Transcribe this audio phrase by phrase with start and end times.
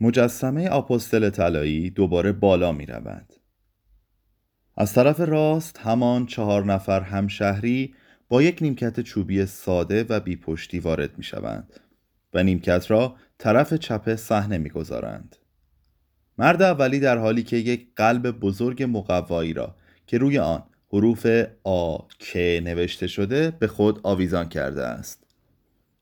[0.00, 3.32] مجسمه آپوستل طلایی دوباره بالا می رود.
[4.76, 7.94] از طرف راست همان چهار نفر همشهری
[8.28, 11.80] با یک نیمکت چوبی ساده و بیپشتی وارد می شوند
[12.34, 15.36] و نیمکت را طرف چپ صحنه می گذارند.
[16.38, 19.76] مرد اولی در حالی که یک قلب بزرگ مقوایی را
[20.06, 21.26] که روی آن حروف
[21.64, 25.24] آ ک نوشته شده به خود آویزان کرده است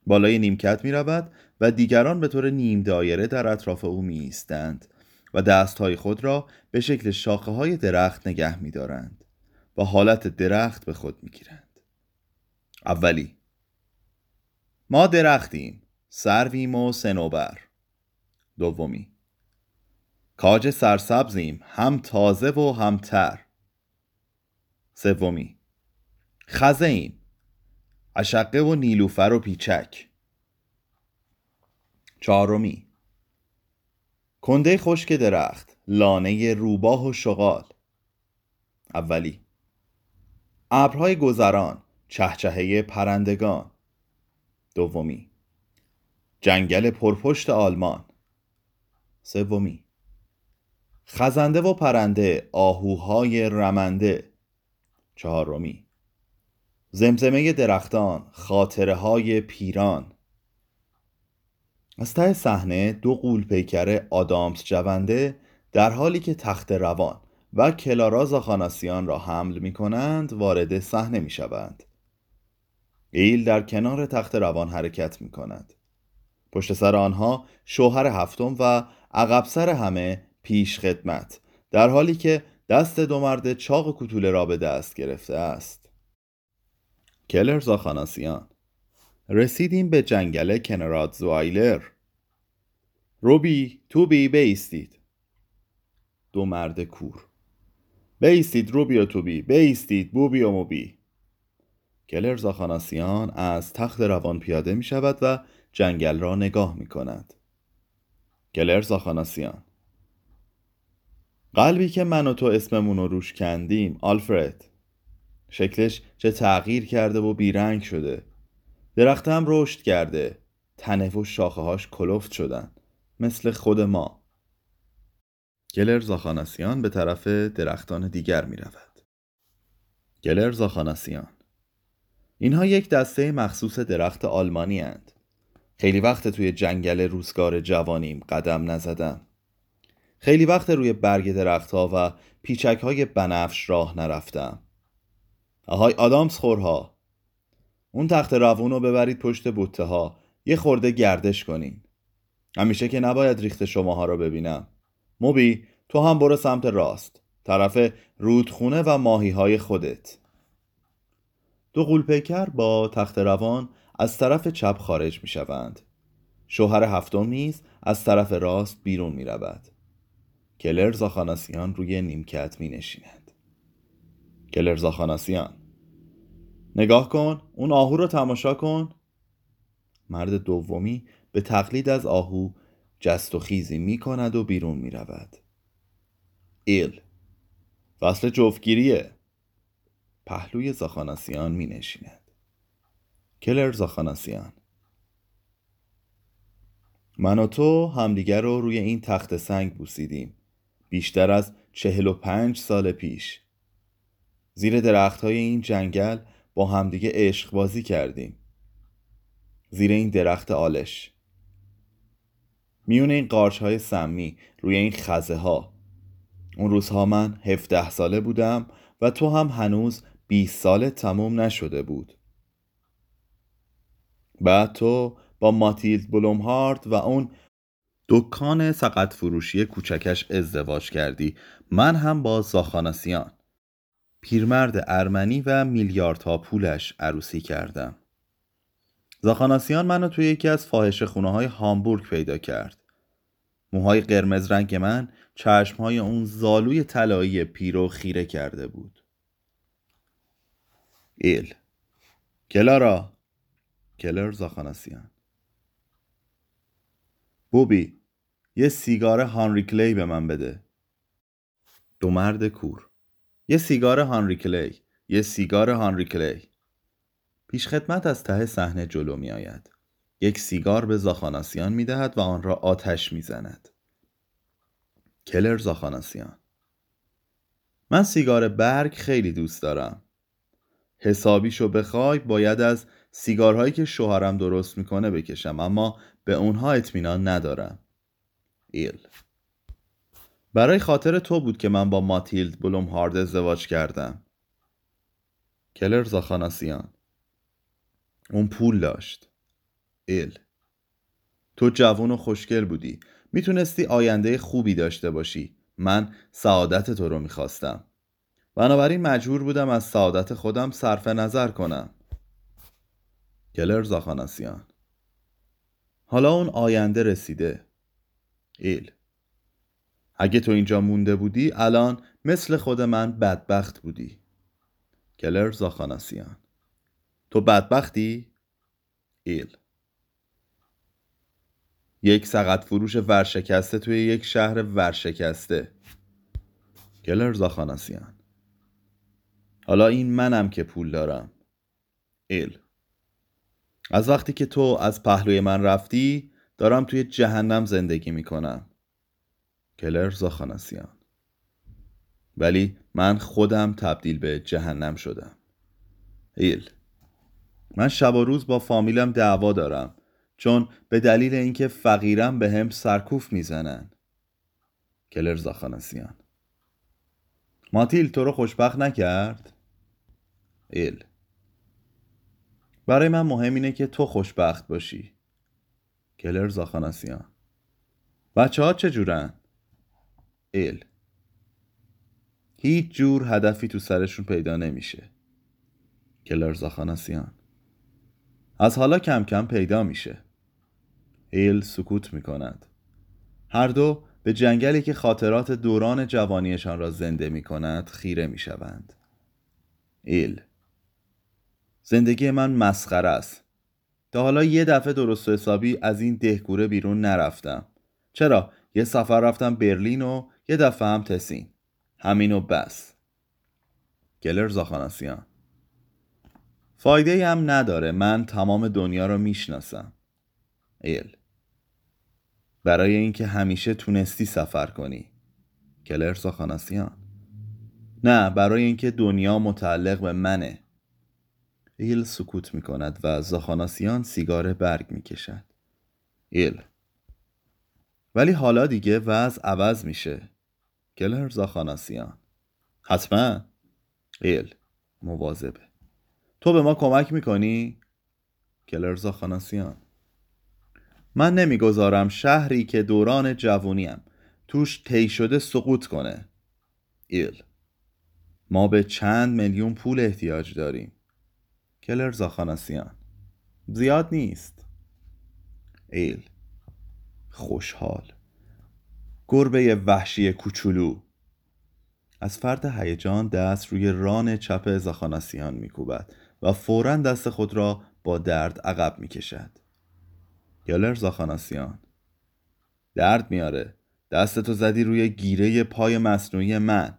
[0.07, 1.31] بالای نیمکت می رود
[1.63, 4.87] و دیگران به طور نیم دایره در اطراف او می ایستند
[5.35, 9.25] و دستهای خود را به شکل شاخه های درخت نگه می دارند
[9.77, 11.81] و حالت درخت به خود می گیرند.
[12.87, 13.37] اولی
[14.91, 17.59] ما درختیم سرویم و سنوبر
[18.59, 19.09] دومی
[20.37, 23.41] کاج سرسبزیم هم تازه و هم تر.
[24.95, 25.59] سومی
[26.49, 27.19] خزه ایم
[28.17, 30.12] عشقه و نیلوفر و پیچک.
[32.23, 32.87] چهارمی.
[34.41, 37.65] کنده خشک درخت لانه روباه و شغال.
[38.95, 39.41] اولی.
[40.71, 43.71] ابرهای گذران چهچهه پرندگان.
[44.75, 45.31] دومی.
[46.41, 48.05] جنگل پرپشت آلمان.
[49.23, 49.85] سومی.
[51.07, 54.33] خزنده و پرنده آهوهای رمنده.
[55.15, 55.87] چهارمی.
[56.91, 60.13] زمزمه درختان خاطره های پیران.
[62.03, 65.37] از ته صحنه دو قول پیکر آدامس جونده
[65.73, 67.21] در حالی که تخت روان
[67.55, 71.85] و کلارا زاخاناسیان را حمل می کنند وارد صحنه می شوند.
[73.11, 75.73] ایل در کنار تخت روان حرکت می کند.
[76.53, 83.01] پشت سر آنها شوهر هفتم و عقب سر همه پیش خدمت در حالی که دست
[83.01, 85.91] دو مرد چاق کوتوله را به دست گرفته است
[87.31, 88.49] کلر زاخاناسیان
[89.29, 91.83] رسیدیم به جنگل کنراد زوایلر
[93.25, 94.99] روبی توبی بیستید.
[96.33, 97.27] دو مرد کور.
[98.21, 100.99] بیستید روبی و توبی بیستید بوبی و موبی.
[102.09, 105.39] کلر زاخاناسیان از تخت روان پیاده می شود و
[105.73, 107.35] جنگل را نگاه می کند.
[108.55, 109.63] کلر زاخاناسیان.
[111.55, 114.65] قلبی که من و تو اسممون رو روش کندیم آلفرد.
[115.51, 118.23] شکلش چه تغییر کرده و بیرنگ شده.
[118.97, 120.39] درختم رشد کرده.
[120.77, 122.71] تنه و شاخه هاش کلفت شدن.
[123.23, 124.23] مثل خود ما.
[125.75, 129.03] گلر زاخانسیان به طرف درختان دیگر می رود.
[130.25, 131.29] گلر زاخانسیان.
[132.39, 135.13] اینها یک دسته مخصوص درخت آلمانی هند.
[135.79, 139.27] خیلی وقت توی جنگل روزگار جوانیم قدم نزدم
[140.19, 142.13] خیلی وقت روی برگ درختها و
[142.43, 144.63] پیچک های بنفش راه نرفتم.
[145.67, 146.99] آهای آدامس خورها.
[147.91, 151.83] اون تخت روون رو ببرید پشت بوته ها یه خورده گردش کنین.
[152.57, 154.67] همیشه که نباید ریخت شماها رو ببینم.
[155.21, 157.23] موبی تو هم برو سمت راست.
[157.45, 160.19] طرف رودخونه و ماهی های خودت.
[161.73, 163.69] دو قولپیکر با تخت روان
[163.99, 165.81] از طرف چپ خارج می شوند
[166.47, 169.69] شوهر هفتم نیز از طرف راست بیرون می رود
[170.61, 173.33] کلر زاخاناسیان روی نیمکت می نشیند
[174.53, 175.55] کلر زاخاناسیان
[176.77, 178.89] نگاه کن اون آهو رو تماشا کن.
[180.11, 182.51] مرد دومی به تقلید از آهو
[183.01, 185.37] جست و خیزی می کند و بیرون می رود.
[186.65, 187.01] ایل
[188.01, 189.11] فصل جفتگیریه.
[190.27, 192.21] پهلوی زاخاناسیان می نشیند.
[193.43, 194.53] کلر زاخاناسیان
[197.19, 200.35] من و تو همدیگر رو روی این تخت سنگ بوسیدیم.
[200.89, 203.41] بیشتر از چهل و پنج سال پیش.
[204.55, 206.19] زیر درخت های این جنگل
[206.55, 208.37] با همدیگه عشق بازی کردیم.
[209.71, 211.13] زیر این درخت آلش.
[212.87, 215.73] میون این قارچ های سمی روی این خزه ها
[216.57, 218.67] اون روزها من هفته ساله بودم
[219.01, 222.19] و تو هم هنوز 20 ساله تموم نشده بود.
[224.41, 227.31] بعد تو با ماتیلد بلومهارت و اون
[228.09, 231.37] دکان سقط فروشی کوچکش ازدواج کردی.
[231.71, 233.33] من هم با زاخانسیان
[234.21, 237.97] پیرمرد ارمنی و میلیاردها پولش عروسی کردم.
[239.25, 242.79] زاخاناسیان منو توی یکی از فاحش خونه های هامبورگ پیدا کرد.
[243.73, 249.05] موهای قرمز رنگ من چشمهای اون زالوی طلایی پیرو خیره کرده بود.
[251.17, 251.55] ایل.
[252.51, 253.13] کلارا.
[253.99, 255.11] کلر زاخاناسیان.
[257.51, 258.01] بوبی
[258.57, 260.63] یه سیگار هانری کلی به من بده.
[262.01, 262.89] دو مرد کور.
[263.49, 264.83] یه سیگار هانری کلی.
[265.09, 266.52] یه سیگار هانری کلی.
[267.53, 269.71] پیش خدمت از ته صحنه جلو می آید
[270.21, 273.69] یک سیگار به زاخاناسیان می دهد و آن را آتش می زند
[275.27, 276.39] کلر زاخاناسیان.
[277.91, 280.03] من سیگار برگ خیلی دوست دارم.
[280.99, 287.79] حسابیشو بخوای باید از سیگارهایی که شوهرم درست می‌کنه بکشم اما به اونها اطمینان ندارم.
[288.71, 289.07] ایل.
[290.55, 294.23] برای خاطر تو بود که من با ماتیلد بلوم هارد ازدواج کردم.
[295.77, 296.89] کلر زاخاناسیان.
[298.33, 299.29] اون پول داشت.
[300.05, 300.39] ایل
[301.57, 303.01] تو جوان و خوشگل بودی.
[303.33, 305.57] می‌تونستی آینده خوبی داشته باشی.
[305.79, 307.85] من سعادت تو رو می‌خواستم.
[308.55, 311.91] بنابراین مجبور بودم از سعادت خودم صرف نظر کنم.
[313.55, 314.67] کلر زاخاناسیان.
[316.05, 317.67] حالا اون آینده رسیده.
[318.59, 318.91] ایل
[320.17, 324.19] اگه تو اینجا مونده بودی الان مثل خود من بدبخت بودی.
[325.19, 326.37] کلر زاخاناسیان.
[327.33, 328.33] تو بدبختی؟
[329.23, 329.57] ایل.
[332.03, 335.73] یک سقط فروش ورشکسته توی یک شهر ورشکسته.
[337.05, 338.15] کلر زاخاناسیان.
[339.67, 341.31] حالا این منم که پول دارم.
[342.27, 342.59] ایل.
[343.91, 348.67] از وقتی که تو از پهلوی من رفتی دارم توی جهنم زندگی می‌کنم.
[349.79, 350.99] کلر زاخاناسیان.
[352.37, 355.37] ولی من خودم تبدیل به جهنم شدم.
[356.37, 356.71] ایل.
[357.77, 359.95] من شب و روز با فامیلم دعوا دارم
[360.37, 363.91] چون به دلیل اینکه فقیرم به هم سرکوف می‌زنن.
[365.13, 366.15] کلر زاخاناسیان
[367.73, 369.53] ماتیل تو رو خوشبخت نکرد؟
[370.71, 371.05] ایل.
[372.87, 375.13] برای من مهم اینه که تو خوشبخت باشی.
[376.19, 377.25] کلر زاخاناسیان
[378.37, 379.33] بچه ها چجورن؟
[380.51, 380.85] ایل.
[382.59, 385.11] هیچ جور هدفی تو سرشون پیدا نمیشه.
[386.27, 387.35] کلر زاخاناسیان
[388.59, 390.19] از حالا کم کم پیدا میشه
[391.31, 392.67] ایل سکوت می‌کند
[393.49, 398.93] هر دو به جنگلی که خاطرات دوران جوانیشان را زنده می کند خیره می شوند.
[400.05, 400.41] ایل
[401.83, 403.45] زندگی من مسخره است.
[404.13, 407.67] تا حالا یه دفعه درست و حسابی از این دهگوره بیرون نرفتم.
[408.13, 411.49] چرا؟ یه سفر رفتم برلین و یه دفعه هم تسین.
[411.99, 412.95] همین و بس.
[414.23, 415.27] گلر زاخاناسیان
[416.83, 417.93] فایده هم نداره.
[417.93, 419.93] من تمام دنیا رو می‌شناسم.
[420.81, 421.17] ایل.
[422.65, 425.11] برای اینکه همیشه تونستی سفر کنی.
[425.87, 426.97] کلر ساخاناسیان
[428.05, 430.59] نه برای اینکه دنیا متعلق به منه.
[431.77, 435.45] ایل سکوت می کند و زاخاناسیان سیگار برگ می کشد
[436.29, 436.63] ایل.
[438.15, 440.29] ولی حالا دیگه وضع عوض میشه.
[440.97, 442.19] کلر زاخاناسیان
[442.83, 443.41] حتما.
[444.23, 444.55] ایل.
[445.03, 445.72] مواظبه.
[446.43, 447.81] تو به ما کمک می‌کنی؟
[448.69, 449.77] کلر زاخاناسیان
[451.15, 454.01] من نمی‌گذارم شهری که دوران جوونیم
[454.49, 456.29] توش طی شده سقوط کنه.
[457.07, 457.43] ایل.
[458.51, 460.93] ما به چند میلیون پول احتیاج داریم.
[461.83, 462.91] کلر زاخاناسیان
[463.69, 464.65] زیاد نیست.
[465.93, 466.23] ایل.
[467.31, 468.13] خوشحال.
[469.29, 471.01] گربه وحشی کوچولو.
[472.21, 476.13] از فرد هیجان دست روی ران چپ زاخاناسیان میکوبد.
[476.43, 479.51] و فورا دست خود را با درد عقب می‌کشد.
[480.67, 481.79] گلر زاخاناسیان.
[482.95, 483.75] درد میاره
[484.11, 486.99] دستتو زدی روی گیره پای مصنوعی من.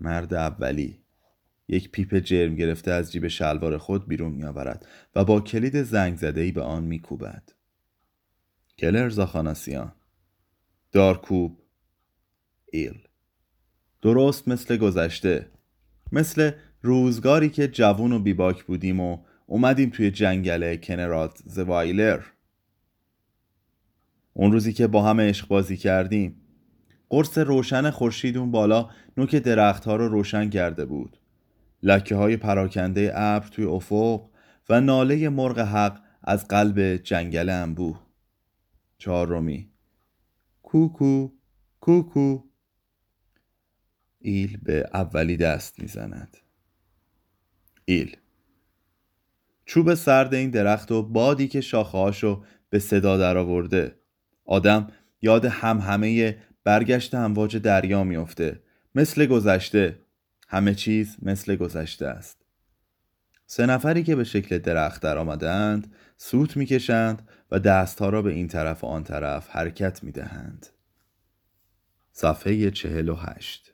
[0.00, 1.00] مرد اولی.
[1.68, 6.40] یک پیپ جرم گرفته از جیب شلوار خود بیرون میآورد و با کلید زنگ زده
[6.40, 7.52] ای به آن میکوبد.
[8.78, 9.92] کلر زاخاناسیان.
[10.92, 11.62] دارکوب.
[12.72, 12.98] ایل.
[14.02, 15.50] درست مثل گذشته.
[16.12, 22.20] مثل روزگاری که جوون و بیباک بودیم و اومدیم توی جنگل کنرات زوایلر.
[24.32, 26.36] اون روزی که با هم عشق بازی کردیم
[27.08, 31.20] قرص روشن خورشید اون بالا نوک درخت ها رو روشن کرده بود.
[31.82, 34.30] لکه های پراکنده ابر توی افق
[34.68, 38.00] و ناله مرغ حق از قلب جنگل انبوه
[38.98, 39.70] چهارمی.
[40.62, 41.28] کوکو
[41.80, 42.38] کوکو
[44.18, 46.36] ایل به اولی دست می‌زند.
[47.84, 48.16] ایل
[49.64, 53.96] چوب سرد این درخت و بادی که شاخهاشو به صدا درآورده.
[54.44, 54.88] آدم
[55.22, 58.62] یاد هم همه برگشت امواج دریا میافته.
[58.94, 59.98] مثل گذشته.
[60.48, 62.44] همه چیز مثل گذشته است.
[63.46, 68.48] سه نفری که به شکل درخت در آمدند سوت می‌کشند و دستها را به این
[68.48, 70.66] طرف و آن طرف حرکت می‌دهند.
[72.12, 73.72] صفحه چهل و هشت.